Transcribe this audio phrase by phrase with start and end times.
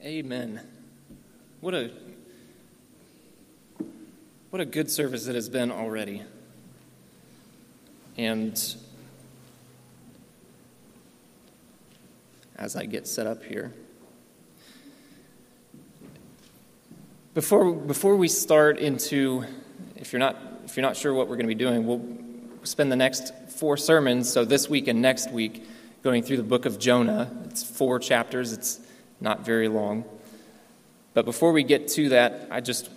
[0.00, 0.60] Amen.
[1.60, 1.90] What a
[4.50, 6.22] what a good service it has been already.
[8.16, 8.76] And
[12.54, 13.72] as I get set up here,
[17.34, 19.44] before before we start into
[19.96, 22.06] if you're not if you're not sure what we're going to be doing, we'll
[22.62, 25.66] spend the next four sermons, so this week and next week,
[26.04, 27.36] going through the book of Jonah.
[27.46, 28.52] It's four chapters.
[28.52, 28.78] It's
[29.20, 30.04] not very long.
[31.14, 32.90] But before we get to that, I just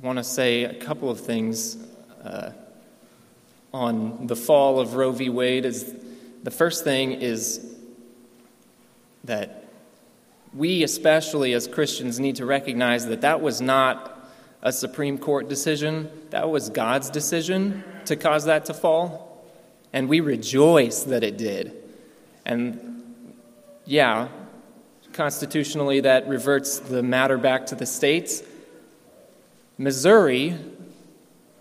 [0.00, 1.76] want to say a couple of things
[2.24, 2.52] uh,
[3.72, 5.28] on the fall of Roe v.
[5.28, 5.64] Wade.
[5.66, 5.94] Is
[6.42, 7.66] the first thing is
[9.24, 9.64] that
[10.54, 14.18] we, especially as Christians, need to recognize that that was not
[14.62, 16.10] a Supreme Court decision.
[16.30, 19.46] That was God's decision to cause that to fall.
[19.92, 21.74] And we rejoice that it did.
[22.44, 22.89] And
[23.90, 24.28] yeah,
[25.12, 28.40] constitutionally, that reverts the matter back to the states.
[29.78, 30.56] Missouri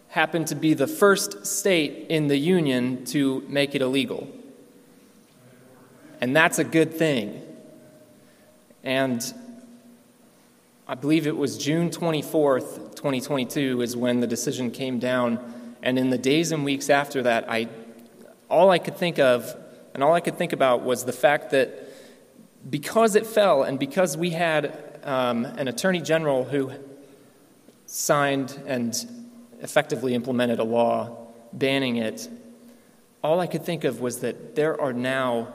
[0.09, 4.27] happened to be the first state in the Union to make it illegal.
[6.21, 7.41] And that's a good thing.
[8.83, 9.33] And
[10.87, 15.75] I believe it was June 24th, 2022, is when the decision came down.
[15.81, 17.69] And in the days and weeks after that, I,
[18.49, 19.55] all I could think of
[19.95, 21.88] and all I could think about was the fact that
[22.67, 26.71] because it fell and because we had um, an attorney general who
[27.85, 29.05] signed and
[29.61, 32.29] effectively implemented a law banning it,
[33.23, 35.53] all I could think of was that there are now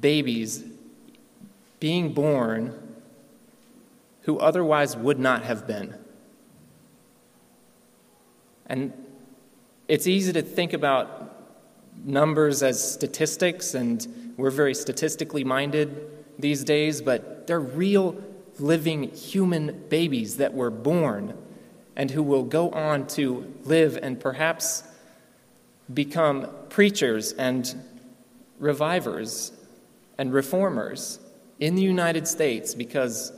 [0.00, 0.64] babies
[1.80, 2.96] being born
[4.22, 5.94] who otherwise would not have been.
[8.66, 8.92] And
[9.86, 11.32] it's easy to think about
[12.04, 18.22] numbers as statistics, and we're very statistically minded these days, but they're real
[18.58, 21.36] living human babies that were born
[21.94, 24.82] and who will go on to live and perhaps
[25.92, 27.74] become preachers and
[28.58, 29.52] revivers
[30.18, 31.18] and reformers
[31.58, 33.32] in the United States because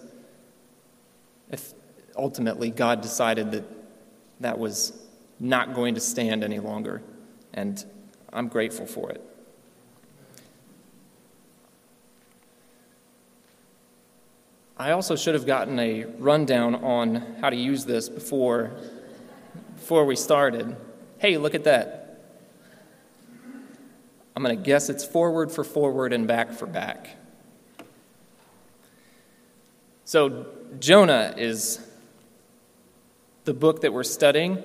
[2.16, 3.64] ultimately God decided that
[4.40, 4.92] that was
[5.38, 7.00] not going to stand any longer.
[7.54, 7.84] And
[8.32, 9.22] I'm grateful for it.
[14.80, 18.70] I also should have gotten a rundown on how to use this before,
[19.74, 20.76] before we started.
[21.18, 22.20] Hey, look at that.
[24.36, 27.16] I'm going to guess it's forward for forward and back for back.
[30.04, 30.46] So,
[30.78, 31.84] Jonah is
[33.46, 34.62] the book that we're studying.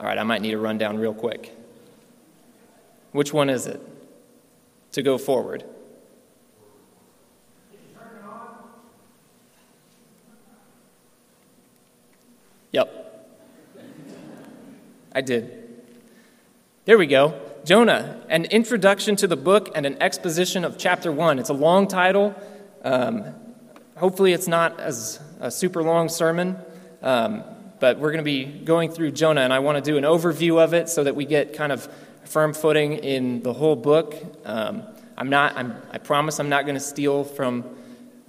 [0.00, 1.56] All right, I might need a rundown real quick.
[3.12, 3.80] Which one is it
[4.98, 5.64] to go forward?
[12.72, 13.38] Yep.
[15.14, 15.82] I did.
[16.84, 17.40] There we go.
[17.64, 21.38] Jonah, an introduction to the book and an exposition of chapter one.
[21.38, 22.34] It's a long title.
[22.82, 23.24] Um,
[23.96, 26.58] hopefully, it's not as a super long sermon.
[27.02, 27.44] Um,
[27.78, 30.62] but we're going to be going through Jonah, and I want to do an overview
[30.62, 31.88] of it so that we get kind of
[32.28, 34.14] firm footing in the whole book.
[34.44, 34.82] Um,
[35.16, 37.64] I'm not, I'm, i promise I'm not going to steal from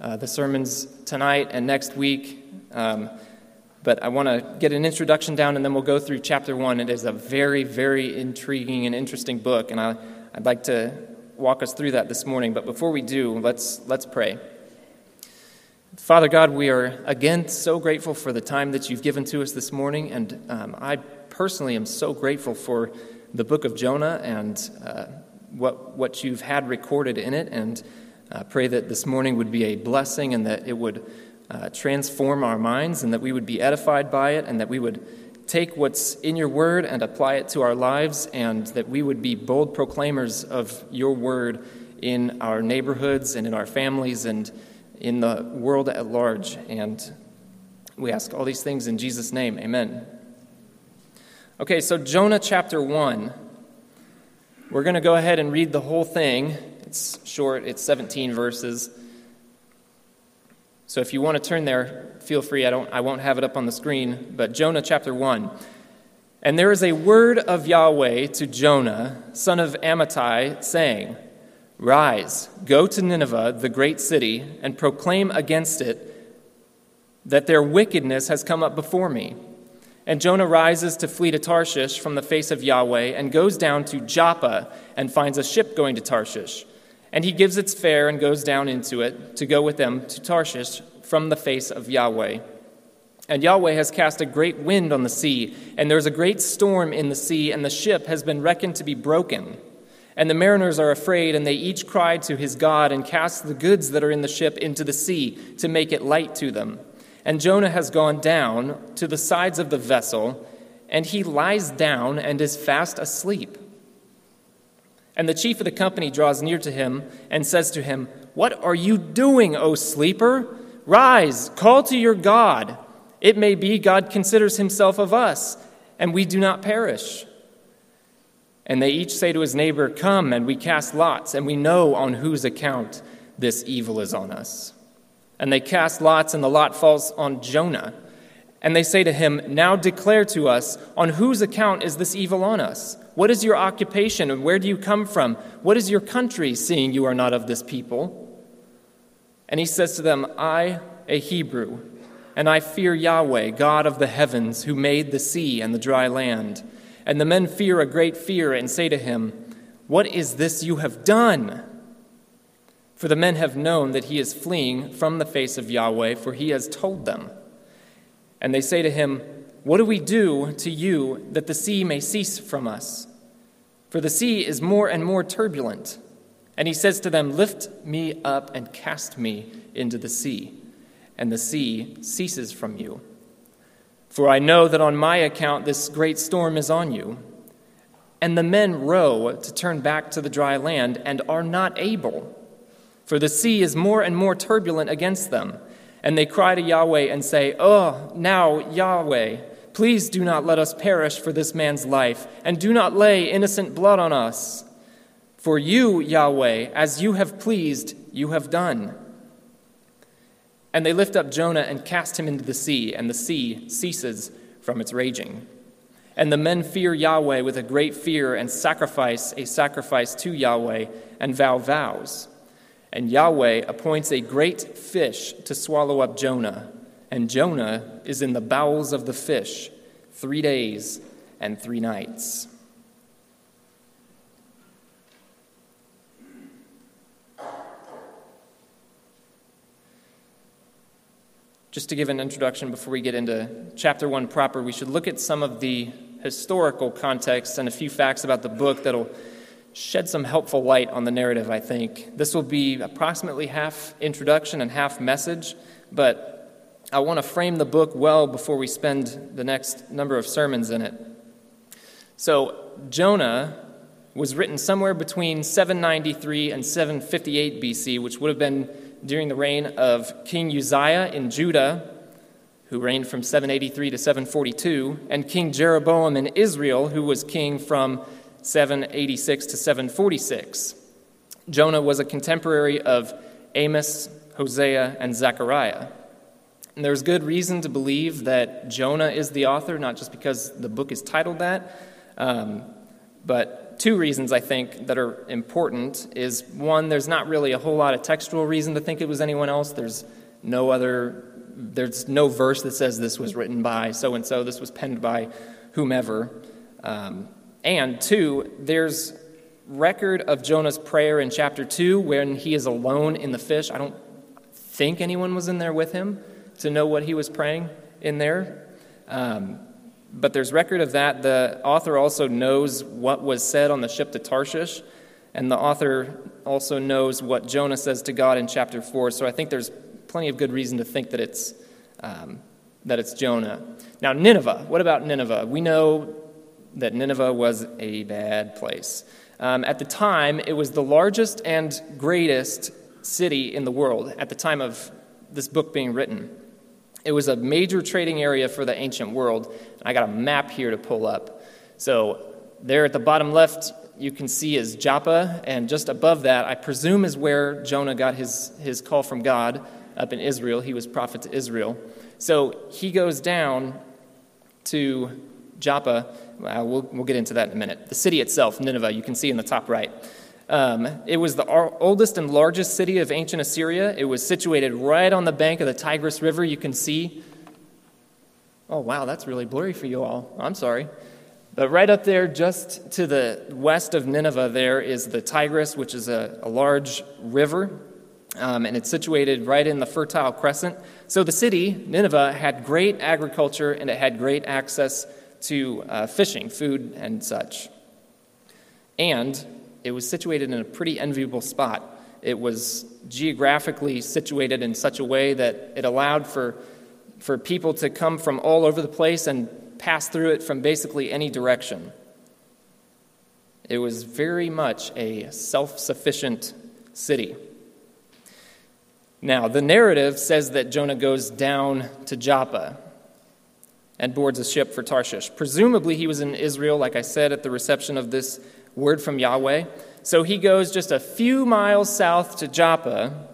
[0.00, 3.10] uh, the sermons tonight and next week, um,
[3.82, 6.80] but I want to get an introduction down, and then we'll go through chapter one.
[6.80, 9.96] It is a very, very intriguing and interesting book, and I,
[10.34, 10.94] I'd like to
[11.36, 12.54] walk us through that this morning.
[12.54, 14.38] But before we do, let's, let's pray.
[15.96, 19.52] Father God, we are again so grateful for the time that you've given to us
[19.52, 22.90] this morning, and um, I personally am so grateful for
[23.32, 25.06] the book of Jonah and uh,
[25.50, 27.82] what, what you've had recorded in it, and
[28.32, 31.04] uh, pray that this morning would be a blessing and that it would
[31.50, 34.78] uh, transform our minds and that we would be edified by it and that we
[34.78, 35.04] would
[35.48, 39.20] take what's in your word and apply it to our lives and that we would
[39.20, 41.66] be bold proclaimers of your word
[42.00, 44.52] in our neighborhoods and in our families and
[45.00, 46.56] in the world at large.
[46.68, 47.02] And
[47.96, 49.58] we ask all these things in Jesus' name.
[49.58, 50.06] Amen.
[51.60, 53.34] Okay, so Jonah chapter 1.
[54.70, 56.52] We're going to go ahead and read the whole thing.
[56.86, 58.88] It's short, it's 17 verses.
[60.86, 62.64] So if you want to turn there, feel free.
[62.64, 65.50] I, don't, I won't have it up on the screen, but Jonah chapter 1.
[66.40, 71.14] And there is a word of Yahweh to Jonah, son of Amittai, saying,
[71.76, 76.06] Rise, go to Nineveh, the great city, and proclaim against it
[77.26, 79.36] that their wickedness has come up before me.
[80.10, 83.84] And Jonah rises to flee to Tarshish from the face of Yahweh and goes down
[83.84, 86.66] to Joppa and finds a ship going to Tarshish.
[87.12, 90.20] And he gives its fare and goes down into it to go with them to
[90.20, 92.40] Tarshish from the face of Yahweh.
[93.28, 96.40] And Yahweh has cast a great wind on the sea, and there is a great
[96.40, 99.58] storm in the sea, and the ship has been reckoned to be broken.
[100.16, 103.54] And the mariners are afraid, and they each cry to his God and cast the
[103.54, 106.80] goods that are in the ship into the sea to make it light to them.
[107.24, 110.46] And Jonah has gone down to the sides of the vessel,
[110.88, 113.58] and he lies down and is fast asleep.
[115.16, 118.62] And the chief of the company draws near to him and says to him, What
[118.64, 120.56] are you doing, O sleeper?
[120.86, 122.78] Rise, call to your God.
[123.20, 125.56] It may be God considers himself of us,
[125.98, 127.26] and we do not perish.
[128.64, 131.94] And they each say to his neighbor, Come, and we cast lots, and we know
[131.94, 133.02] on whose account
[133.38, 134.72] this evil is on us.
[135.40, 137.94] And they cast lots, and the lot falls on Jonah.
[138.60, 142.44] And they say to him, Now declare to us, on whose account is this evil
[142.44, 142.98] on us?
[143.14, 145.36] What is your occupation, and where do you come from?
[145.62, 148.44] What is your country, seeing you are not of this people?
[149.48, 151.80] And he says to them, I, a Hebrew,
[152.36, 156.06] and I fear Yahweh, God of the heavens, who made the sea and the dry
[156.06, 156.62] land.
[157.06, 159.32] And the men fear a great fear and say to him,
[159.86, 161.64] What is this you have done?
[163.00, 166.34] For the men have known that he is fleeing from the face of Yahweh, for
[166.34, 167.30] he has told them.
[168.42, 169.22] And they say to him,
[169.64, 173.06] What do we do to you that the sea may cease from us?
[173.88, 175.96] For the sea is more and more turbulent.
[176.58, 180.52] And he says to them, Lift me up and cast me into the sea,
[181.16, 183.00] and the sea ceases from you.
[184.10, 187.16] For I know that on my account this great storm is on you.
[188.20, 192.36] And the men row to turn back to the dry land and are not able
[193.10, 195.58] for the sea is more and more turbulent against them.
[196.00, 199.38] And they cry to Yahweh and say, Oh, now, Yahweh,
[199.72, 203.74] please do not let us perish for this man's life, and do not lay innocent
[203.74, 204.62] blood on us.
[205.38, 208.94] For you, Yahweh, as you have pleased, you have done.
[210.72, 214.30] And they lift up Jonah and cast him into the sea, and the sea ceases
[214.60, 215.48] from its raging.
[216.16, 220.84] And the men fear Yahweh with a great fear and sacrifice a sacrifice to Yahweh
[221.18, 222.28] and vow vows.
[222.92, 226.72] And Yahweh appoints a great fish to swallow up Jonah,
[227.10, 229.70] and Jonah is in the bowels of the fish
[230.12, 231.00] three days
[231.38, 232.48] and three nights.
[241.70, 245.06] Just to give an introduction before we get into chapter one proper, we should look
[245.06, 245.90] at some of the
[246.20, 249.08] historical context and a few facts about the book that'll
[249.72, 252.16] shed some helpful light on the narrative, I think.
[252.16, 255.54] This will be approximately half introduction and half message,
[255.92, 256.36] but
[256.92, 260.70] I want to frame the book well before we spend the next number of sermons
[260.70, 260.94] in it.
[262.16, 263.66] So, Jonah
[264.14, 268.68] was written somewhere between 793 and 758 BC, which would have been
[269.04, 271.94] during the reign of King Uzziah in Judah,
[272.66, 278.00] who reigned from 783 to 742, and King Jeroboam in Israel, who was king from
[278.42, 280.74] 786 to 746.
[281.48, 283.12] Jonah was a contemporary of
[283.54, 285.88] Amos, Hosea, and Zechariah.
[286.76, 290.68] And there's good reason to believe that Jonah is the author, not just because the
[290.68, 291.80] book is titled that,
[292.16, 292.62] um,
[293.26, 297.76] but two reasons I think that are important is one, there's not really a whole
[297.76, 299.72] lot of textual reason to think it was anyone else.
[299.72, 300.04] There's
[300.42, 301.24] no other,
[301.56, 305.00] there's no verse that says this was written by so and so, this was penned
[305.00, 305.28] by
[305.72, 306.42] whomever.
[306.84, 307.28] Um,
[307.62, 309.14] and two, there's
[309.66, 313.70] record of Jonah's prayer in chapter 2 when he is alone in the fish.
[313.70, 313.94] I don't
[314.52, 316.22] think anyone was in there with him
[316.58, 317.68] to know what he was praying
[318.00, 318.66] in there.
[319.08, 319.60] Um,
[320.12, 321.22] but there's record of that.
[321.22, 324.82] The author also knows what was said on the ship to Tarshish,
[325.34, 329.12] and the author also knows what Jonah says to God in chapter 4.
[329.12, 329.70] So I think there's
[330.08, 331.54] plenty of good reason to think that it's,
[332.02, 332.40] um,
[332.86, 333.62] that it's Jonah.
[334.02, 334.64] Now, Nineveh.
[334.66, 335.46] What about Nineveh?
[335.46, 336.16] We know
[336.76, 339.04] that Nineveh was a bad place.
[339.38, 342.72] Um, at the time, it was the largest and greatest
[343.02, 344.90] city in the world at the time of
[345.32, 346.30] this book being written.
[347.04, 349.54] It was a major trading area for the ancient world.
[349.82, 351.42] I got a map here to pull up.
[351.78, 352.26] So,
[352.62, 356.54] there at the bottom left, you can see is Joppa, and just above that, I
[356.54, 360.60] presume, is where Jonah got his, his call from God up in Israel.
[360.60, 361.78] He was prophet to Israel.
[362.18, 363.80] So, he goes down
[364.64, 365.22] to
[365.58, 366.14] Joppa.
[366.44, 367.88] Uh, we'll, we'll get into that in a minute.
[367.88, 369.92] The city itself, Nineveh, you can see in the top right.
[370.48, 373.94] Um, it was the oldest and largest city of ancient Assyria.
[373.96, 376.44] It was situated right on the bank of the Tigris River.
[376.44, 377.22] You can see
[378.70, 380.30] Oh, wow, that's really blurry for you all.
[380.38, 380.86] I'm sorry.
[381.56, 385.92] But right up there, just to the west of Nineveh, there is the Tigris, which
[385.92, 387.80] is a, a large river,
[388.36, 390.78] um, and it's situated right in the Fertile Crescent.
[391.08, 395.04] So the city, Nineveh, had great agriculture and it had great access
[395.42, 397.68] to uh, fishing, food, and such.
[398.98, 399.44] And
[399.84, 401.98] it was situated in a pretty enviable spot.
[402.22, 406.56] It was geographically situated in such a way that it allowed for,
[407.18, 411.10] for people to come from all over the place and pass through it from basically
[411.10, 411.92] any direction.
[413.68, 416.52] It was very much a self sufficient
[416.92, 417.36] city.
[419.22, 422.78] Now, the narrative says that Jonah goes down to Joppa
[424.00, 425.30] and boards a ship for Tarshish.
[425.36, 428.40] Presumably, he was in Israel, like I said, at the reception of this
[428.74, 429.66] word from Yahweh.
[430.02, 433.28] So he goes just a few miles south to Joppa,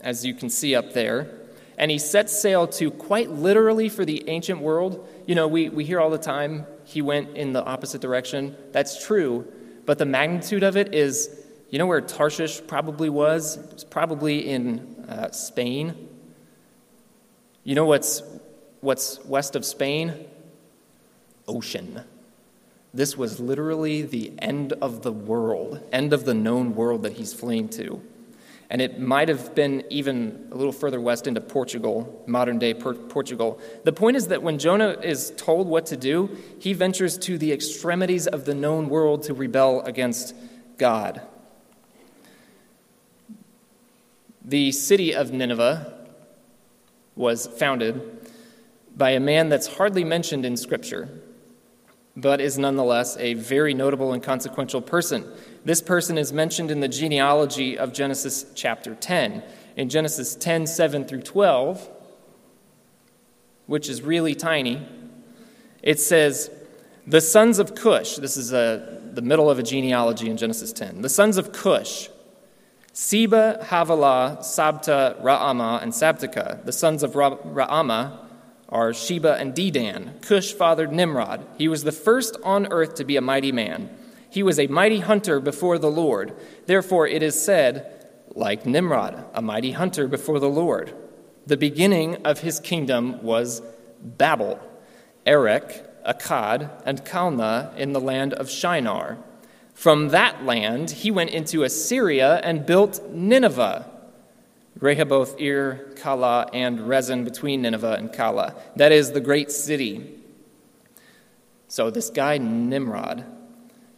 [0.00, 1.28] as you can see up there,
[1.76, 5.06] and he sets sail to quite literally for the ancient world.
[5.26, 8.56] You know, we, we hear all the time he went in the opposite direction.
[8.70, 9.52] That's true,
[9.84, 13.56] but the magnitude of it is you know where Tarshish probably was?
[13.56, 16.08] It was probably in uh, Spain.
[17.62, 18.22] You know what's,
[18.80, 20.26] what's west of Spain?
[21.46, 22.04] Ocean.
[22.94, 27.34] This was literally the end of the world, end of the known world that he's
[27.34, 28.02] fleeing to.
[28.70, 33.58] And it might have been even a little further west into Portugal, modern day Portugal.
[33.84, 37.50] The point is that when Jonah is told what to do, he ventures to the
[37.50, 40.34] extremities of the known world to rebel against
[40.76, 41.22] God.
[44.44, 45.94] The city of Nineveh
[47.16, 48.27] was founded
[48.98, 51.22] by a man that's hardly mentioned in Scripture
[52.20, 55.24] but is nonetheless a very notable and consequential person.
[55.64, 59.42] This person is mentioned in the genealogy of Genesis chapter 10.
[59.76, 61.88] In Genesis 10 7 through 12,
[63.66, 64.84] which is really tiny,
[65.80, 66.50] it says,
[67.06, 71.02] The sons of Cush, this is a, the middle of a genealogy in Genesis 10.
[71.02, 72.08] The sons of Cush,
[72.92, 76.64] Seba, Havilah, Sabta, Raamah, and Sabteka.
[76.64, 77.38] The sons of Ra-
[78.68, 80.20] are Sheba and Dedan.
[80.22, 81.46] Cush fathered Nimrod.
[81.56, 83.90] He was the first on earth to be a mighty man.
[84.30, 86.34] He was a mighty hunter before the Lord.
[86.66, 90.94] Therefore, it is said, like Nimrod, a mighty hunter before the Lord.
[91.46, 93.62] The beginning of his kingdom was
[94.02, 94.60] Babel,
[95.26, 99.16] Erech, Akkad, and Calneh in the land of Shinar.
[99.72, 103.90] From that land, he went into Assyria and built Nineveh
[104.80, 108.54] Rehoboth, Ir, Calah, and Resen between Nineveh and Calah.
[108.76, 110.14] That is the great city.
[111.66, 113.24] So, this guy, Nimrod,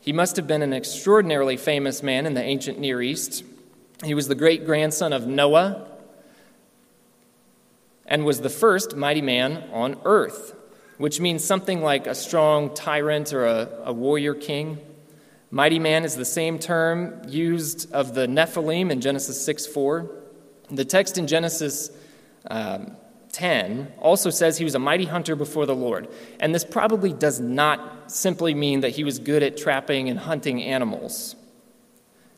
[0.01, 3.45] he must have been an extraordinarily famous man in the ancient Near East.
[4.03, 5.87] He was the great grandson of Noah
[8.07, 10.55] and was the first mighty man on earth,
[10.97, 14.79] which means something like a strong tyrant or a, a warrior king.
[15.51, 20.20] Mighty man is the same term used of the Nephilim in Genesis 6 4.
[20.71, 21.91] The text in Genesis
[22.49, 22.97] um,
[23.33, 26.09] 10 also says he was a mighty hunter before the Lord.
[26.39, 30.63] And this probably does not simply mean that he was good at trapping and hunting
[30.63, 31.37] animals.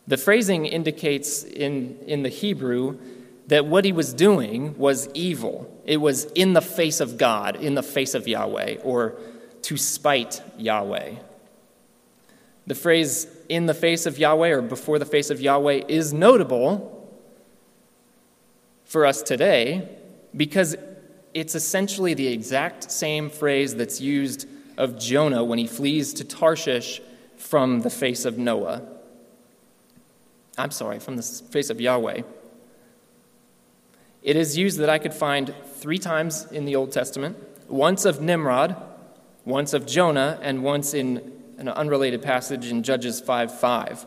[0.07, 2.99] The phrasing indicates in, in the Hebrew
[3.47, 5.71] that what he was doing was evil.
[5.85, 9.17] It was in the face of God, in the face of Yahweh, or
[9.63, 11.15] to spite Yahweh.
[12.67, 17.02] The phrase in the face of Yahweh or before the face of Yahweh is notable
[18.93, 19.89] for us today
[20.37, 20.77] because
[21.33, 24.47] it's essentially the exact same phrase that's used
[24.77, 27.01] of Jonah when he flees to Tarshish
[27.39, 28.83] from the face of Noah.
[30.59, 32.21] I'm sorry, from the face of Yahweh.
[34.23, 38.21] It is used that I could find three times in the Old Testament once of
[38.21, 38.77] Nimrod,
[39.47, 44.07] once of Jonah, and once in an unrelated passage in Judges 5 5.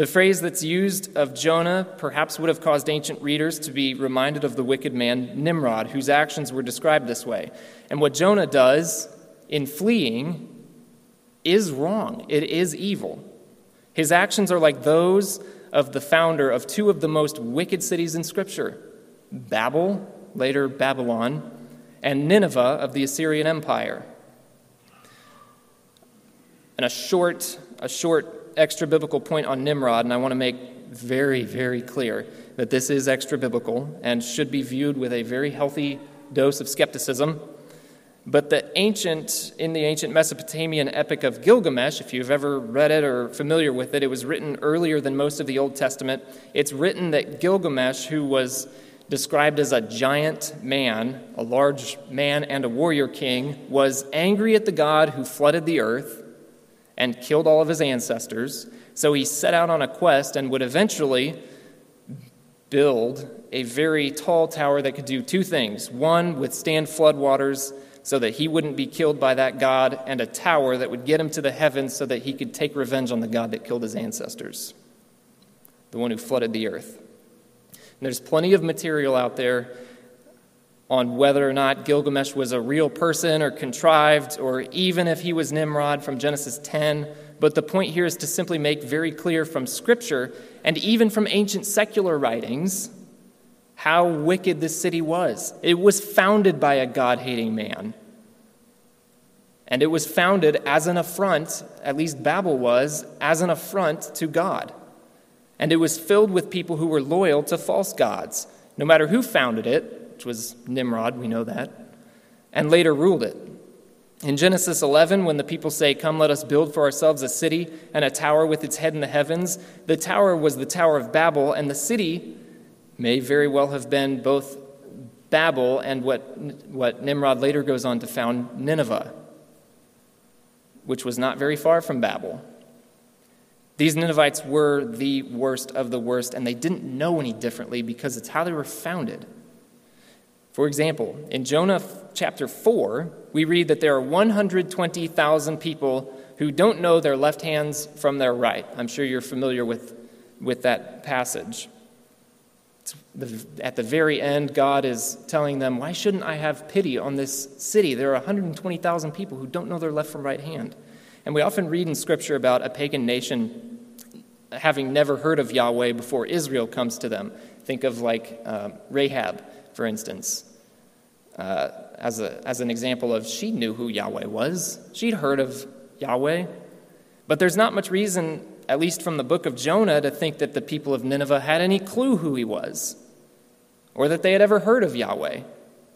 [0.00, 4.44] The phrase that's used of Jonah perhaps would have caused ancient readers to be reminded
[4.44, 7.50] of the wicked man Nimrod, whose actions were described this way.
[7.90, 9.14] And what Jonah does
[9.50, 10.64] in fleeing
[11.44, 13.22] is wrong, it is evil.
[13.92, 15.38] His actions are like those
[15.70, 18.82] of the founder of two of the most wicked cities in Scripture
[19.30, 21.68] Babel, later Babylon,
[22.02, 24.06] and Nineveh of the Assyrian Empire.
[26.78, 30.56] And a short, a short extra biblical point on Nimrod, and I want to make
[30.90, 32.26] very, very clear
[32.56, 36.00] that this is extra biblical and should be viewed with a very healthy
[36.32, 37.40] dose of skepticism.
[38.26, 43.02] But the ancient, in the ancient Mesopotamian epic of Gilgamesh, if you've ever read it
[43.02, 46.22] or familiar with it, it was written earlier than most of the Old Testament.
[46.52, 48.68] It's written that Gilgamesh, who was
[49.08, 54.66] described as a giant man, a large man and a warrior king, was angry at
[54.66, 56.22] the God who flooded the earth
[57.00, 58.66] and killed all of his ancestors.
[58.92, 61.42] So he set out on a quest and would eventually
[62.68, 68.34] build a very tall tower that could do two things one, withstand floodwaters so that
[68.34, 71.40] he wouldn't be killed by that God, and a tower that would get him to
[71.40, 74.74] the heavens so that he could take revenge on the God that killed his ancestors,
[75.92, 76.98] the one who flooded the earth.
[76.98, 79.70] And there's plenty of material out there
[80.90, 85.32] on whether or not Gilgamesh was a real person or contrived, or even if he
[85.32, 87.08] was Nimrod from Genesis 10.
[87.38, 90.32] But the point here is to simply make very clear from Scripture
[90.64, 92.90] and even from ancient secular writings
[93.76, 95.54] how wicked this city was.
[95.62, 97.94] It was founded by a God hating man.
[99.68, 104.26] And it was founded as an affront, at least Babel was, as an affront to
[104.26, 104.74] God
[105.60, 108.46] and it was filled with people who were loyal to false gods,
[108.78, 111.72] no matter who founded it, which was Nimrod, we know that,
[112.52, 113.34] and later ruled it.
[114.22, 117.68] In Genesis 11, when the people say, Come, let us build for ourselves a city
[117.94, 121.10] and a tower with its head in the heavens, the tower was the Tower of
[121.10, 122.36] Babel, and the city
[122.98, 124.58] may very well have been both
[125.30, 126.36] Babel and what,
[126.68, 129.14] what Nimrod later goes on to found Nineveh,
[130.84, 132.44] which was not very far from Babel.
[133.78, 138.18] These Ninevites were the worst of the worst, and they didn't know any differently because
[138.18, 139.24] it's how they were founded.
[140.52, 141.80] For example, in Jonah
[142.14, 147.86] chapter 4, we read that there are 120,000 people who don't know their left hands
[147.96, 148.66] from their right.
[148.76, 149.94] I'm sure you're familiar with,
[150.40, 151.68] with that passage.
[153.14, 157.14] The, at the very end, God is telling them, Why shouldn't I have pity on
[157.16, 157.94] this city?
[157.94, 160.74] There are 120,000 people who don't know their left from right hand.
[161.24, 163.78] And we often read in Scripture about a pagan nation
[164.52, 167.32] having never heard of Yahweh before Israel comes to them.
[167.64, 169.44] Think of like uh, Rahab,
[169.80, 170.44] for instance,
[171.38, 174.78] uh, as, a, as an example of she knew who Yahweh was.
[174.92, 175.66] She'd heard of
[175.98, 176.44] Yahweh.
[177.26, 180.52] But there's not much reason, at least from the book of Jonah, to think that
[180.52, 182.94] the people of Nineveh had any clue who he was
[183.94, 185.44] or that they had ever heard of Yahweh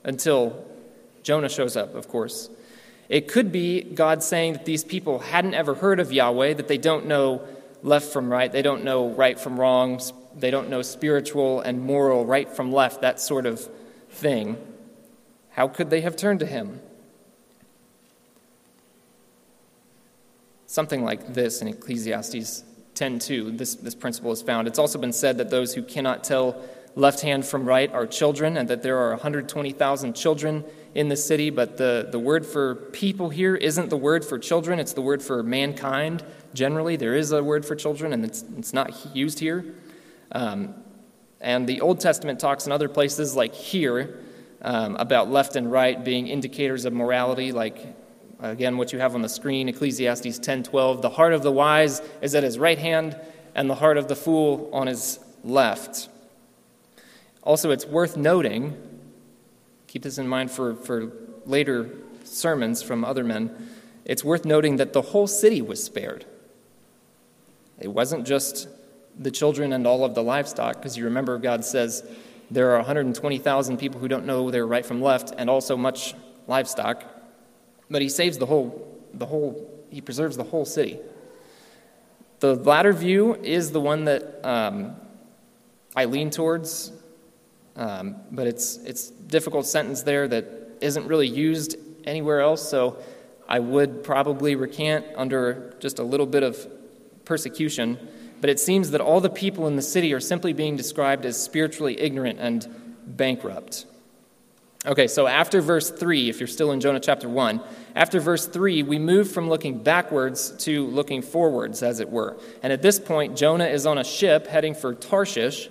[0.03, 0.65] until
[1.23, 2.49] Jonah shows up, of course.
[3.11, 6.79] It could be God saying that these people hadn't ever heard of Yahweh, that they
[6.79, 7.47] don't know
[7.83, 8.51] left from right.
[8.51, 10.01] They don't know right from wrong.
[10.37, 13.69] They don't know spiritual and moral, right from left, that sort of
[14.11, 14.57] thing.
[15.51, 16.81] How could they have turned to him?
[20.67, 23.57] Something like this in Ecclesiastes 10:2.
[23.57, 24.67] This, this principle is found.
[24.67, 26.61] It's also been said that those who cannot tell
[26.97, 31.51] left hand from right are children, and that there are 120,000 children in the city.
[31.51, 35.23] But the, the word for people here isn't the word for children, it's the word
[35.23, 36.97] for mankind, generally.
[36.97, 39.65] There is a word for children, and it's, it's not used here.
[40.35, 40.75] Um,
[41.41, 44.19] and the Old Testament talks in other places, like here,
[44.63, 47.97] um, about left and right being indicators of morality, like
[48.41, 51.03] again what you have on the screen, Ecclesiastes 10:12.
[51.03, 53.17] The heart of the wise is at his right hand,
[53.55, 56.09] and the heart of the fool on his left.
[57.43, 58.75] Also, it's worth noting,
[59.87, 61.13] keep this in mind for, for
[61.45, 61.91] later
[62.25, 63.69] sermons from other men,
[64.07, 66.25] it's worth noting that the whole city was spared.
[67.79, 68.67] It wasn't just
[69.19, 72.07] the children and all of the livestock, because you remember God says
[72.51, 76.15] there are 120,000 people who don't know their right from left, and also much
[76.47, 77.05] livestock.
[77.91, 80.99] But he saves the whole, the whole, he preserves the whole city.
[82.41, 84.97] The latter view is the one that um,
[85.97, 86.93] I lean towards,
[87.77, 90.45] um, but it's it's difficult sentence there that
[90.81, 92.69] isn't really used anywhere else.
[92.69, 92.99] So
[93.49, 96.67] I would probably recant under just a little bit of
[97.25, 97.99] persecution,
[98.41, 101.41] but it seems that all the people in the city are simply being described as
[101.41, 102.67] spiritually ignorant and
[103.07, 103.87] bankrupt.
[104.87, 107.63] Okay, so after verse 3, if you're still in Jonah chapter 1,
[107.95, 112.37] after verse 3, we move from looking backwards to looking forwards, as it were.
[112.63, 115.71] And at this point, Jonah is on a ship heading for Tarshish,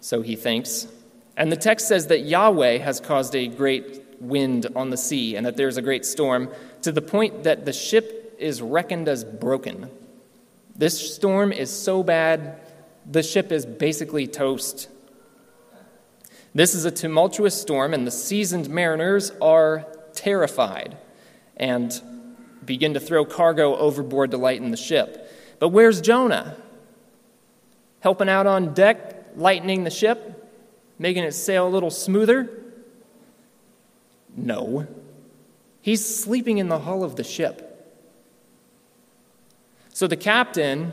[0.00, 0.88] so he thinks.
[1.36, 5.44] And the text says that Yahweh has caused a great wind on the sea and
[5.44, 6.48] that there's a great storm,
[6.80, 9.90] to the point that the ship is reckoned as broken.
[10.76, 12.58] This storm is so bad,
[13.10, 14.88] the ship is basically toast.
[16.54, 20.96] This is a tumultuous storm, and the seasoned mariners are terrified
[21.56, 22.00] and
[22.64, 25.30] begin to throw cargo overboard to lighten the ship.
[25.58, 26.56] But where's Jonah?
[28.00, 30.48] Helping out on deck, lightening the ship,
[30.98, 32.50] making it sail a little smoother?
[34.36, 34.86] No.
[35.80, 37.63] He's sleeping in the hull of the ship.
[39.94, 40.92] So the captain,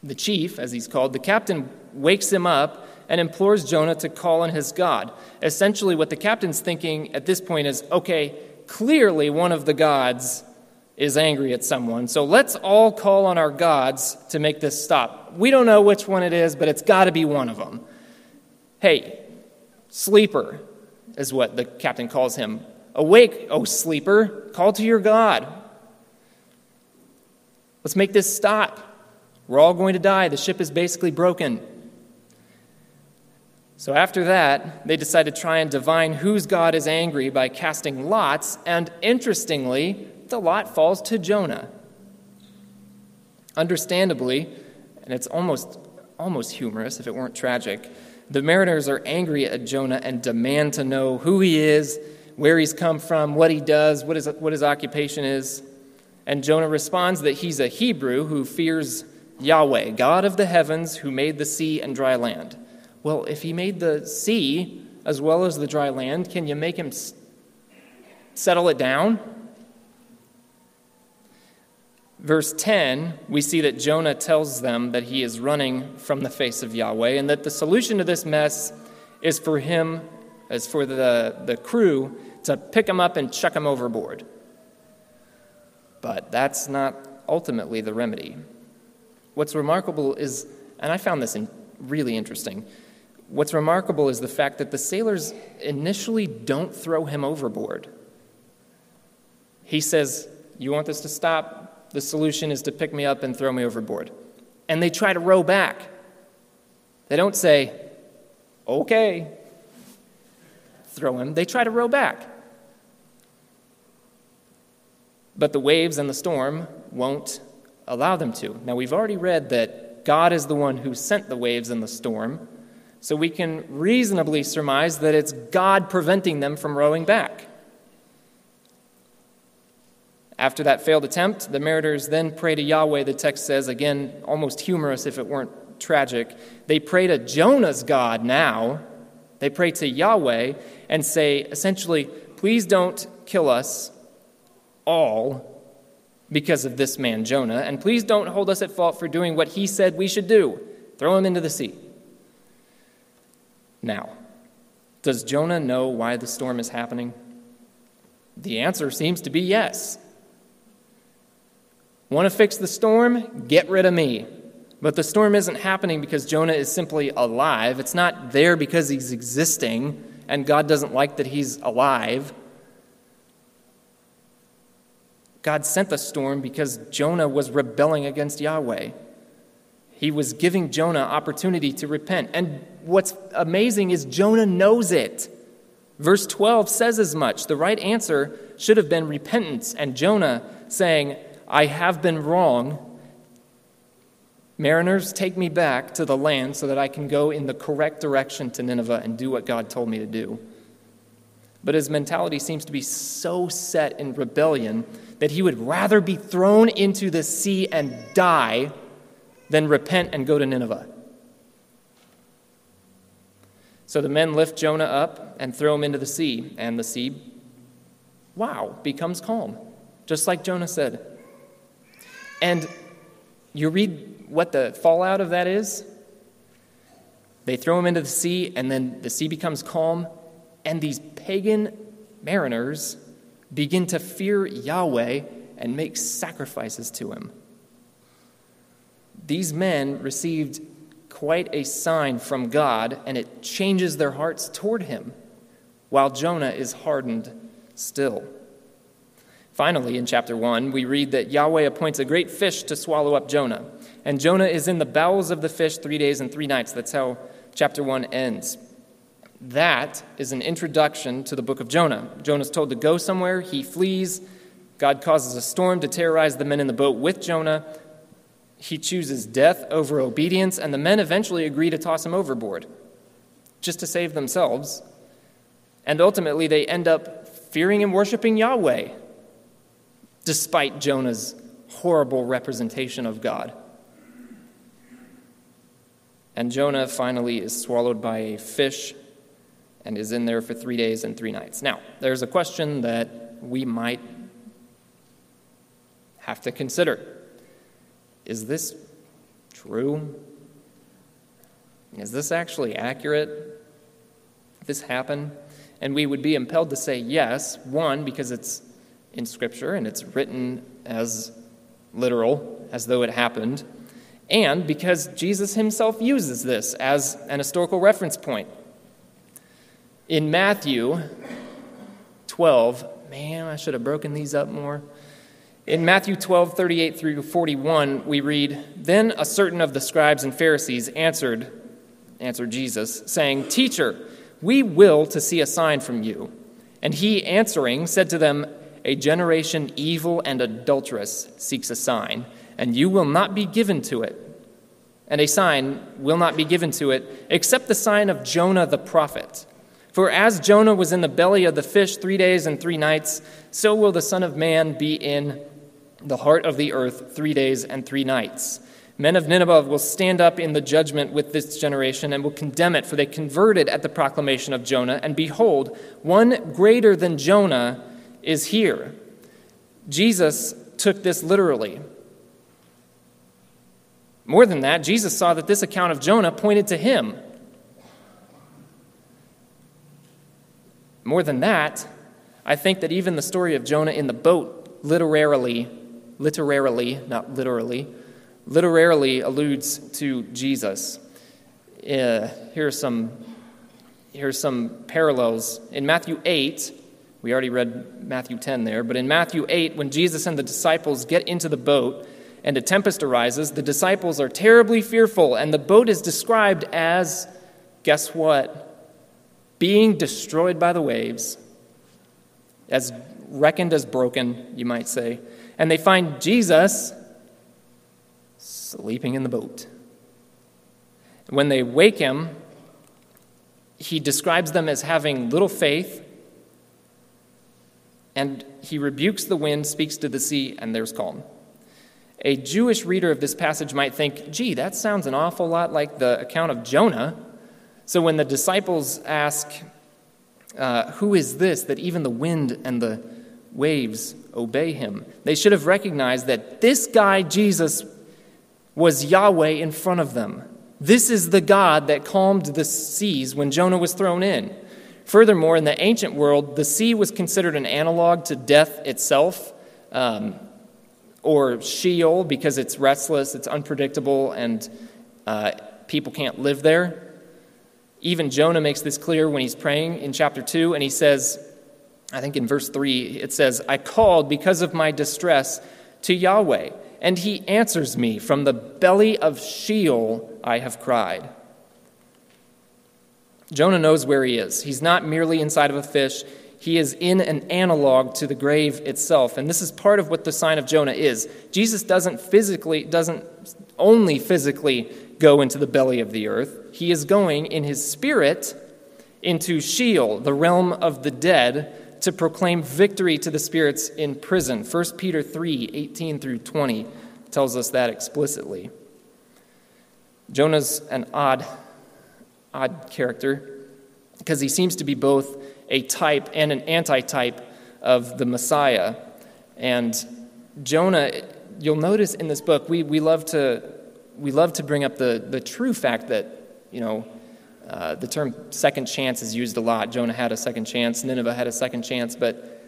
[0.00, 4.42] the chief, as he's called, the captain wakes him up and implores Jonah to call
[4.42, 5.10] on his God.
[5.42, 10.44] Essentially, what the captain's thinking at this point is okay, clearly one of the gods
[10.96, 15.32] is angry at someone, so let's all call on our gods to make this stop.
[15.36, 17.80] We don't know which one it is, but it's got to be one of them.
[18.78, 19.26] Hey,
[19.88, 20.60] sleeper
[21.18, 22.60] is what the captain calls him.
[22.94, 25.63] Awake, O sleeper, call to your God.
[27.84, 28.80] Let's make this stop.
[29.46, 30.28] We're all going to die.
[30.28, 31.60] The ship is basically broken.
[33.76, 38.08] So after that, they decide to try and divine whose God is angry by casting
[38.08, 41.68] lots, and interestingly, the lot falls to Jonah.
[43.56, 44.48] Understandably,
[45.02, 45.78] and it's almost
[46.18, 47.90] almost humorous if it weren't tragic,
[48.30, 51.98] the mariners are angry at Jonah and demand to know who he is,
[52.36, 55.62] where he's come from, what he does, what his, what his occupation is.
[56.26, 59.04] And Jonah responds that he's a Hebrew who fears
[59.40, 62.56] Yahweh, God of the heavens, who made the sea and dry land.
[63.02, 66.76] Well, if he made the sea as well as the dry land, can you make
[66.76, 66.90] him
[68.34, 69.20] settle it down?
[72.18, 76.62] Verse 10, we see that Jonah tells them that he is running from the face
[76.62, 78.72] of Yahweh and that the solution to this mess
[79.20, 80.00] is for him,
[80.48, 84.24] as for the, the crew, to pick him up and chuck him overboard.
[86.04, 86.94] But that's not
[87.26, 88.36] ultimately the remedy.
[89.32, 90.46] What's remarkable is,
[90.78, 92.66] and I found this in, really interesting,
[93.28, 97.88] what's remarkable is the fact that the sailors initially don't throw him overboard.
[99.62, 101.64] He says, You want this to stop?
[101.94, 104.10] the solution is to pick me up and throw me overboard.
[104.68, 105.80] And they try to row back.
[107.06, 107.72] They don't say,
[108.66, 109.28] okay,
[110.86, 111.34] throw him.
[111.34, 112.26] They try to row back.
[115.36, 117.40] But the waves and the storm won't
[117.86, 118.60] allow them to.
[118.64, 121.88] Now, we've already read that God is the one who sent the waves and the
[121.88, 122.48] storm,
[123.00, 127.46] so we can reasonably surmise that it's God preventing them from rowing back.
[130.38, 134.60] After that failed attempt, the mariners then pray to Yahweh, the text says, again, almost
[134.60, 136.36] humorous if it weren't tragic.
[136.66, 138.80] They pray to Jonah's God now.
[139.38, 140.54] They pray to Yahweh
[140.88, 142.04] and say, essentially,
[142.36, 143.90] please don't kill us
[144.84, 145.50] all
[146.30, 149.48] because of this man Jonah, and please don't hold us at fault for doing what
[149.48, 150.60] he said we should do
[150.98, 151.74] throw him into the sea.
[153.82, 154.16] Now,
[155.02, 157.12] does Jonah know why the storm is happening?
[158.36, 159.98] The answer seems to be yes.
[162.08, 163.46] Want to fix the storm?
[163.46, 164.26] Get rid of me.
[164.80, 167.80] But the storm isn't happening because Jonah is simply alive.
[167.80, 172.32] It's not there because he's existing and God doesn't like that he's alive.
[175.44, 178.90] God sent the storm because Jonah was rebelling against Yahweh.
[179.92, 182.30] He was giving Jonah opportunity to repent.
[182.32, 185.28] And what's amazing is Jonah knows it.
[185.98, 187.46] Verse 12 says as much.
[187.46, 192.98] The right answer should have been repentance, and Jonah saying, I have been wrong.
[194.56, 198.00] Mariners, take me back to the land so that I can go in the correct
[198.00, 200.38] direction to Nineveh and do what God told me to do.
[201.64, 204.84] But his mentality seems to be so set in rebellion
[205.18, 208.70] that he would rather be thrown into the sea and die
[209.48, 210.86] than repent and go to Nineveh.
[213.86, 217.14] So the men lift Jonah up and throw him into the sea, and the sea,
[218.34, 219.56] wow, becomes calm,
[220.06, 221.06] just like Jonah said.
[222.42, 222.68] And
[223.52, 225.84] you read what the fallout of that is.
[227.44, 230.08] They throw him into the sea, and then the sea becomes calm,
[230.64, 231.76] and these pagan
[232.22, 232.96] mariners
[233.52, 235.22] begin to fear Yahweh
[235.58, 237.32] and make sacrifices to him.
[239.26, 240.60] These men received
[241.08, 245.12] quite a sign from God, and it changes their hearts toward him,
[245.88, 247.32] while Jonah is hardened
[247.74, 248.24] still.
[249.52, 253.28] Finally, in chapter 1, we read that Yahweh appoints a great fish to swallow up
[253.28, 253.64] Jonah.
[254.04, 256.72] And Jonah is in the bowels of the fish three days and three nights.
[256.72, 257.16] That's how
[257.54, 258.58] chapter 1 ends.
[259.48, 262.08] That is an introduction to the book of Jonah.
[262.22, 264.22] Jonah's told to go somewhere, he flees.
[264.78, 267.66] God causes a storm to terrorize the men in the boat with Jonah.
[268.56, 272.64] He chooses death over obedience, and the men eventually agree to toss him overboard
[273.60, 274.82] just to save themselves.
[275.84, 278.88] And ultimately, they end up fearing and worshiping Yahweh
[280.24, 281.34] despite Jonah's
[281.68, 283.52] horrible representation of God.
[286.34, 288.94] And Jonah finally is swallowed by a fish
[289.84, 291.62] and is in there for three days and three nights.
[291.62, 294.00] Now, there's a question that we might
[296.18, 297.00] have to consider
[298.24, 298.74] Is this
[299.52, 300.14] true?
[301.96, 303.62] is this actually accurate?
[304.66, 305.30] This happened?
[305.80, 308.62] And we would be impelled to say yes, one, because it's
[309.12, 311.30] in Scripture and it's written as
[311.92, 313.62] literal, as though it happened,
[314.28, 318.48] and because Jesus himself uses this as an historical reference point.
[320.06, 321.00] In Matthew
[322.26, 324.82] 12, man, I should have broken these up more.
[325.66, 330.34] In Matthew 12, 38 through 41, we read, Then a certain of the scribes and
[330.34, 331.50] Pharisees answered,
[332.20, 333.96] answered Jesus, saying, Teacher,
[334.42, 336.30] we will to see a sign from you.
[336.82, 338.44] And he answering said to them,
[338.84, 342.26] A generation evil and adulterous seeks a sign,
[342.58, 344.20] and you will not be given to it.
[345.08, 348.76] And a sign will not be given to it, except the sign of Jonah the
[348.76, 349.46] prophet.
[349.94, 353.22] For as Jonah was in the belly of the fish three days and three nights,
[353.52, 355.40] so will the Son of Man be in
[356.02, 358.58] the heart of the earth three days and three nights.
[358.98, 362.74] Men of Nineveh will stand up in the judgment with this generation and will condemn
[362.74, 367.80] it, for they converted at the proclamation of Jonah, and behold, one greater than Jonah
[368.20, 368.96] is here.
[369.88, 371.80] Jesus took this literally.
[374.24, 377.14] More than that, Jesus saw that this account of Jonah pointed to him.
[381.04, 381.86] More than that,
[382.46, 385.68] I think that even the story of Jonah in the boat literarily,
[386.18, 387.86] literarily, not literally,
[388.46, 390.98] literarily alludes to Jesus.
[391.82, 393.12] Uh, here, are some,
[394.12, 395.60] here are some parallels.
[395.72, 396.72] In Matthew 8,
[397.20, 401.04] we already read Matthew 10 there, but in Matthew 8, when Jesus and the disciples
[401.04, 402.06] get into the boat
[402.42, 407.26] and a tempest arises, the disciples are terribly fearful, and the boat is described as,
[407.82, 408.63] guess what?
[409.58, 411.38] Being destroyed by the waves,
[412.68, 412.92] as
[413.28, 415.20] reckoned as broken, you might say.
[415.58, 416.92] And they find Jesus
[418.38, 419.66] sleeping in the boat.
[421.30, 422.36] When they wake him,
[423.78, 426.02] he describes them as having little faith,
[428.14, 431.22] and he rebukes the wind, speaks to the sea, and there's calm.
[432.20, 435.98] A Jewish reader of this passage might think, gee, that sounds an awful lot like
[435.98, 437.16] the account of Jonah.
[437.86, 439.50] So when the disciples ask,
[440.56, 443.02] uh, Who is this that even the wind and the
[443.52, 445.04] waves obey him?
[445.24, 447.84] They should have recognized that this guy, Jesus,
[448.74, 450.42] was Yahweh in front of them.
[450.80, 454.54] This is the God that calmed the seas when Jonah was thrown in.
[455.04, 459.52] Furthermore, in the ancient world, the sea was considered an analog to death itself,
[459.92, 460.34] um,
[461.22, 464.68] or Sheol, because it's restless, it's unpredictable, and
[465.26, 465.52] uh,
[465.86, 467.03] people can't live there.
[468.04, 471.44] Even Jonah makes this clear when he's praying in chapter 2, and he says,
[472.12, 475.60] I think in verse 3, it says, I called because of my distress
[476.02, 476.70] to Yahweh
[477.04, 481.28] and he answers me, From the belly of Sheol I have cried.
[483.52, 484.62] Jonah knows where he is.
[484.62, 486.24] He's not merely inside of a fish,
[486.58, 489.36] he is in an analog to the grave itself.
[489.36, 491.28] And this is part of what the sign of Jonah is.
[491.52, 493.22] Jesus doesn't physically, doesn't
[493.76, 498.54] only physically go into the belly of the earth, he is going in his spirit
[499.22, 504.64] into Sheol, the realm of the dead to proclaim victory to the spirits in prison.
[504.64, 506.86] 1 Peter 3 18 through 20
[507.30, 508.70] tells us that explicitly.
[510.30, 511.46] Jonah's an odd,
[512.52, 513.66] odd character
[514.18, 517.40] because he seems to be both a type and an antitype
[517.80, 518.96] of the Messiah.
[519.56, 519.94] And
[520.62, 521.10] Jonah,
[521.60, 523.62] you'll notice in this book, we, we, love, to,
[524.18, 527.06] we love to bring up the, the true fact that, you know,
[527.68, 529.90] uh, the term second chance is used a lot.
[529.90, 532.14] Jonah had a second chance, Nineveh had a second chance.
[532.14, 532.62] But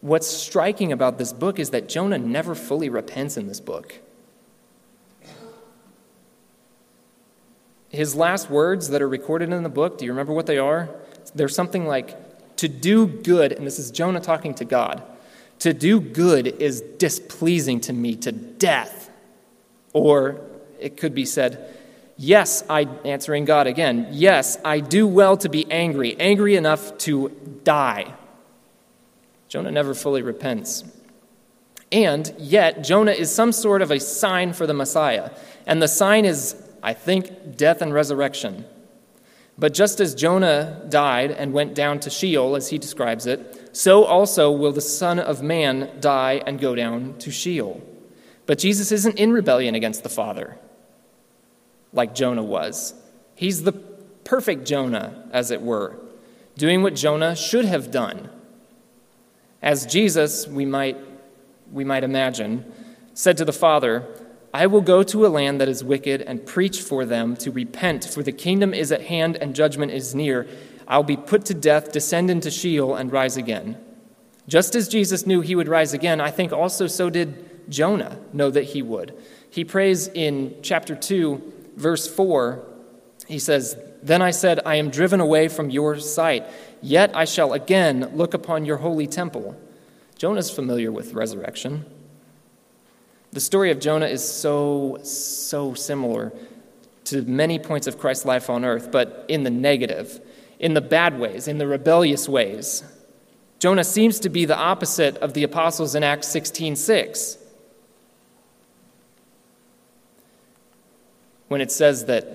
[0.00, 4.00] what's striking about this book is that Jonah never fully repents in this book.
[7.88, 10.90] His last words that are recorded in the book, do you remember what they are?
[11.34, 15.02] They're something like, to do good, and this is Jonah talking to God,
[15.60, 19.10] to do good is displeasing to me to death.
[19.92, 20.40] Or
[20.84, 21.74] it could be said,
[22.16, 27.30] Yes, I, answering God again, yes, I do well to be angry, angry enough to
[27.64, 28.14] die.
[29.48, 30.84] Jonah never fully repents.
[31.90, 35.30] And yet, Jonah is some sort of a sign for the Messiah.
[35.66, 38.64] And the sign is, I think, death and resurrection.
[39.58, 44.04] But just as Jonah died and went down to Sheol, as he describes it, so
[44.04, 47.82] also will the Son of Man die and go down to Sheol.
[48.46, 50.58] But Jesus isn't in rebellion against the Father
[51.94, 52.94] like Jonah was.
[53.34, 55.96] He's the perfect Jonah, as it were,
[56.56, 58.28] doing what Jonah should have done.
[59.62, 60.98] As Jesus, we might,
[61.72, 62.70] we might imagine,
[63.14, 64.06] said to the Father,
[64.52, 68.04] I will go to a land that is wicked and preach for them to repent,
[68.04, 70.46] for the kingdom is at hand and judgment is near.
[70.86, 73.78] I'll be put to death, descend into Sheol, and rise again.
[74.46, 78.50] Just as Jesus knew he would rise again, I think also so did Jonah know
[78.50, 79.14] that he would.
[79.50, 82.64] He prays in chapter 2, verse 4,
[83.26, 86.46] he says, Then I said, I am driven away from your sight,
[86.82, 89.56] yet I shall again look upon your holy temple.
[90.16, 91.84] Jonah's familiar with resurrection.
[93.32, 96.32] The story of Jonah is so, so similar
[97.04, 100.20] to many points of Christ's life on earth, but in the negative,
[100.58, 102.84] in the bad ways, in the rebellious ways.
[103.58, 107.38] Jonah seems to be the opposite of the apostles in Acts 16 6.
[111.54, 112.26] When it says that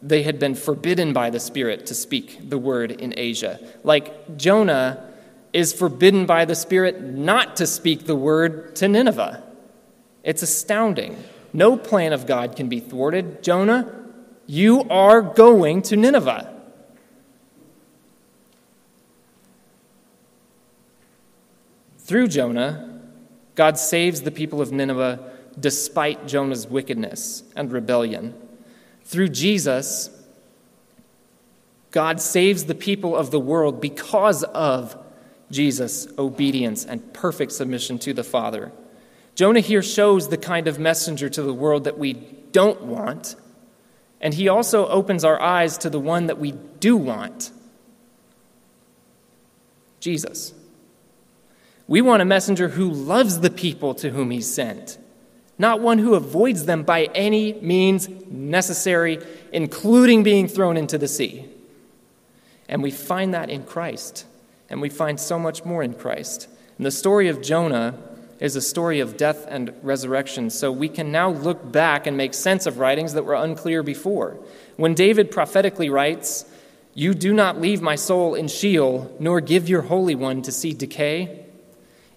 [0.00, 3.58] they had been forbidden by the Spirit to speak the word in Asia.
[3.82, 5.12] Like Jonah
[5.52, 9.42] is forbidden by the Spirit not to speak the word to Nineveh.
[10.22, 11.16] It's astounding.
[11.52, 13.42] No plan of God can be thwarted.
[13.42, 13.92] Jonah,
[14.46, 16.54] you are going to Nineveh.
[21.98, 23.00] Through Jonah,
[23.56, 28.34] God saves the people of Nineveh despite Jonah's wickedness and rebellion.
[29.04, 30.10] Through Jesus,
[31.90, 34.96] God saves the people of the world because of
[35.50, 38.72] Jesus' obedience and perfect submission to the Father.
[39.34, 42.14] Jonah here shows the kind of messenger to the world that we
[42.52, 43.36] don't want,
[44.20, 47.50] and he also opens our eyes to the one that we do want
[50.00, 50.52] Jesus.
[51.88, 54.98] We want a messenger who loves the people to whom he's sent,
[55.58, 59.18] not one who avoids them by any means necessary,
[59.52, 61.44] including being thrown into the sea.
[62.68, 64.26] And we find that in Christ,
[64.68, 66.48] and we find so much more in Christ.
[66.76, 67.98] And the story of Jonah,
[68.40, 72.34] is a story of death and resurrection, so we can now look back and make
[72.34, 74.36] sense of writings that were unclear before.
[74.76, 76.44] When David prophetically writes,
[76.94, 80.72] You do not leave my soul in Sheol, nor give your Holy One to see
[80.72, 81.43] decay,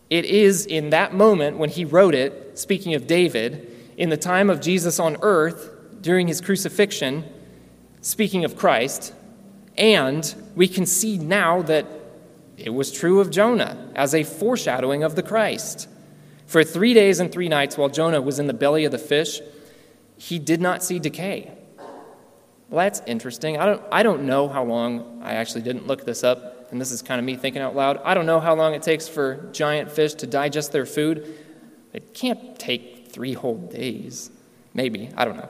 [0.09, 4.49] it is in that moment when he wrote it, speaking of David, in the time
[4.49, 7.25] of Jesus on earth, during his crucifixion,
[8.01, 9.13] speaking of Christ,
[9.77, 11.85] and we can see now that
[12.57, 15.87] it was true of Jonah as a foreshadowing of the Christ.
[16.45, 19.41] For three days and three nights, while Jonah was in the belly of the fish,
[20.15, 21.51] he did not see decay.
[22.69, 23.57] Well, that's interesting.
[23.57, 26.91] I don't, I don't know how long, I actually didn't look this up, and this
[26.91, 27.99] is kind of me thinking out loud.
[28.03, 31.35] I don't know how long it takes for giant fish to digest their food.
[31.93, 34.29] It can't take three whole days.
[34.73, 35.09] Maybe.
[35.15, 35.49] I don't know.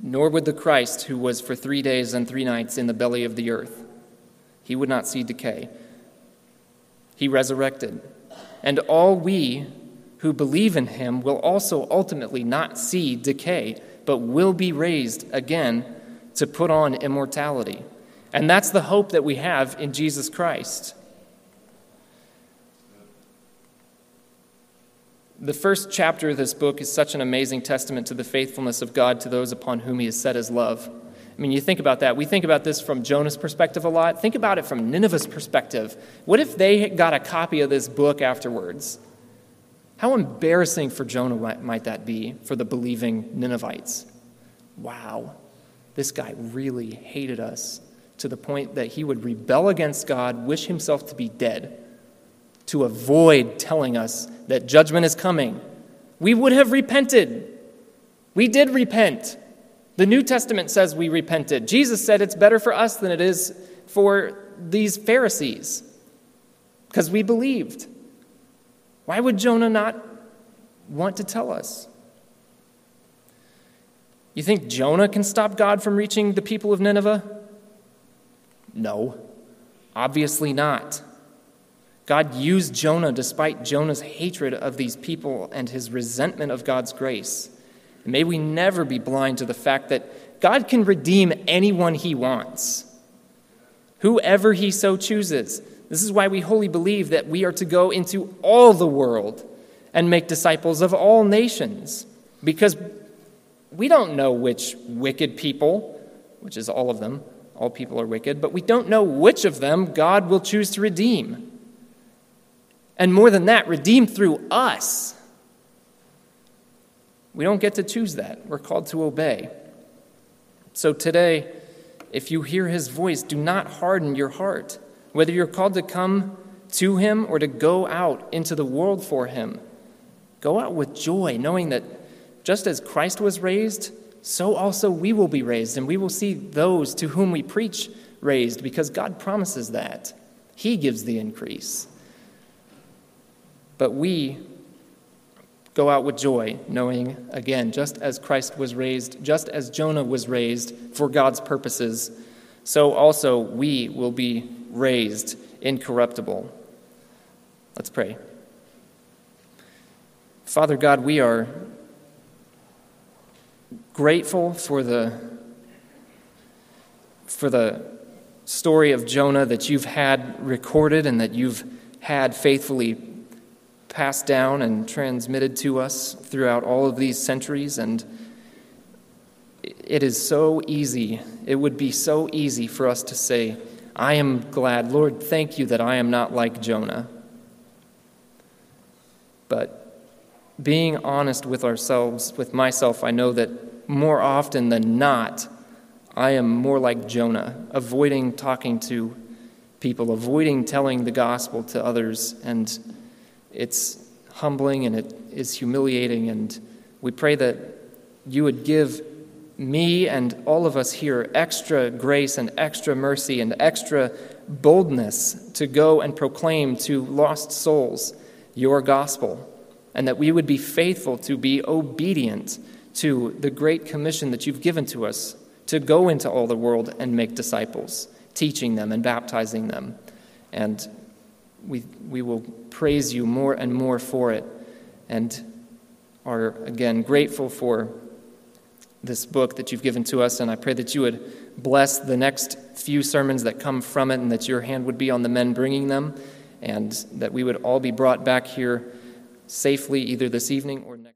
[0.00, 3.24] Nor would the Christ, who was for three days and three nights in the belly
[3.24, 3.84] of the earth,
[4.62, 5.68] he would not see decay
[7.18, 8.00] he resurrected.
[8.62, 9.66] And all we
[10.18, 15.84] who believe in him will also ultimately not see decay, but will be raised again
[16.38, 17.82] to put on immortality.
[18.32, 20.94] And that's the hope that we have in Jesus Christ.
[25.40, 28.92] The first chapter of this book is such an amazing testament to the faithfulness of
[28.92, 30.90] God to those upon whom he has set his love.
[30.90, 32.16] I mean, you think about that.
[32.16, 34.20] We think about this from Jonah's perspective a lot.
[34.20, 35.96] Think about it from Nineveh's perspective.
[36.24, 38.98] What if they got a copy of this book afterwards?
[39.98, 44.06] How embarrassing for Jonah might that be for the believing Ninevites?
[44.76, 45.36] Wow,
[45.98, 47.80] this guy really hated us
[48.18, 51.84] to the point that he would rebel against God, wish himself to be dead,
[52.66, 55.60] to avoid telling us that judgment is coming.
[56.20, 57.58] We would have repented.
[58.36, 59.36] We did repent.
[59.96, 61.66] The New Testament says we repented.
[61.66, 63.52] Jesus said it's better for us than it is
[63.88, 65.82] for these Pharisees
[66.88, 67.88] because we believed.
[69.04, 69.96] Why would Jonah not
[70.88, 71.88] want to tell us?
[74.38, 77.24] You think Jonah can stop God from reaching the people of Nineveh?
[78.72, 79.18] No,
[79.96, 81.02] obviously not.
[82.06, 87.50] God used Jonah despite Jonah's hatred of these people and his resentment of God's grace.
[88.04, 92.14] And may we never be blind to the fact that God can redeem anyone he
[92.14, 92.84] wants,
[93.98, 95.60] whoever he so chooses.
[95.88, 99.44] This is why we wholly believe that we are to go into all the world
[99.92, 102.06] and make disciples of all nations,
[102.44, 102.76] because
[103.70, 106.00] we don't know which wicked people,
[106.40, 107.22] which is all of them,
[107.54, 110.80] all people are wicked, but we don't know which of them God will choose to
[110.80, 111.58] redeem.
[112.96, 115.14] And more than that, redeem through us.
[117.34, 118.46] We don't get to choose that.
[118.46, 119.50] We're called to obey.
[120.72, 121.52] So today,
[122.12, 124.78] if you hear his voice, do not harden your heart.
[125.12, 126.36] Whether you're called to come
[126.72, 129.60] to him or to go out into the world for him,
[130.40, 131.82] Go out with joy, knowing that
[132.48, 133.92] just as Christ was raised,
[134.22, 137.90] so also we will be raised, and we will see those to whom we preach
[138.22, 140.14] raised, because God promises that.
[140.56, 141.86] He gives the increase.
[143.76, 144.38] But we
[145.74, 150.26] go out with joy, knowing, again, just as Christ was raised, just as Jonah was
[150.26, 152.10] raised for God's purposes,
[152.64, 156.50] so also we will be raised incorruptible.
[157.76, 158.16] Let's pray.
[160.46, 161.46] Father God, we are
[163.98, 165.12] grateful for the,
[167.26, 167.84] for the
[168.44, 171.64] story of Jonah that you've had recorded and that you've
[171.98, 172.96] had faithfully
[173.88, 177.76] passed down and transmitted to us throughout all of these centuries.
[177.76, 178.04] And
[179.64, 183.56] it is so easy, it would be so easy for us to say,
[183.96, 187.08] I am glad, Lord, thank you that I am not like Jonah.
[189.48, 190.06] But
[190.62, 195.48] being honest with ourselves, with myself, I know that more often than not,
[196.14, 199.16] I am more like Jonah, avoiding talking to
[199.80, 202.34] people, avoiding telling the gospel to others.
[202.44, 202.78] And
[203.52, 206.28] it's humbling and it is humiliating.
[206.28, 206.58] And
[207.00, 207.56] we pray that
[208.26, 209.00] you would give
[209.56, 214.12] me and all of us here extra grace and extra mercy and extra
[214.48, 218.14] boldness to go and proclaim to lost souls
[218.54, 219.48] your gospel
[219.94, 222.58] and that we would be faithful to be obedient
[222.98, 225.36] to the great commission that you've given to us
[225.66, 229.96] to go into all the world and make disciples, teaching them and baptizing them.
[230.52, 230.86] And
[231.66, 232.40] we, we will
[232.70, 234.44] praise you more and more for it
[235.08, 235.62] and
[236.24, 237.88] are again grateful for
[239.04, 240.40] this book that you've given to us.
[240.40, 244.20] And I pray that you would bless the next few sermons that come from it
[244.20, 246.14] and that your hand would be on the men bringing them
[246.62, 248.92] and that we would all be brought back here
[249.46, 251.14] safely either this evening or next.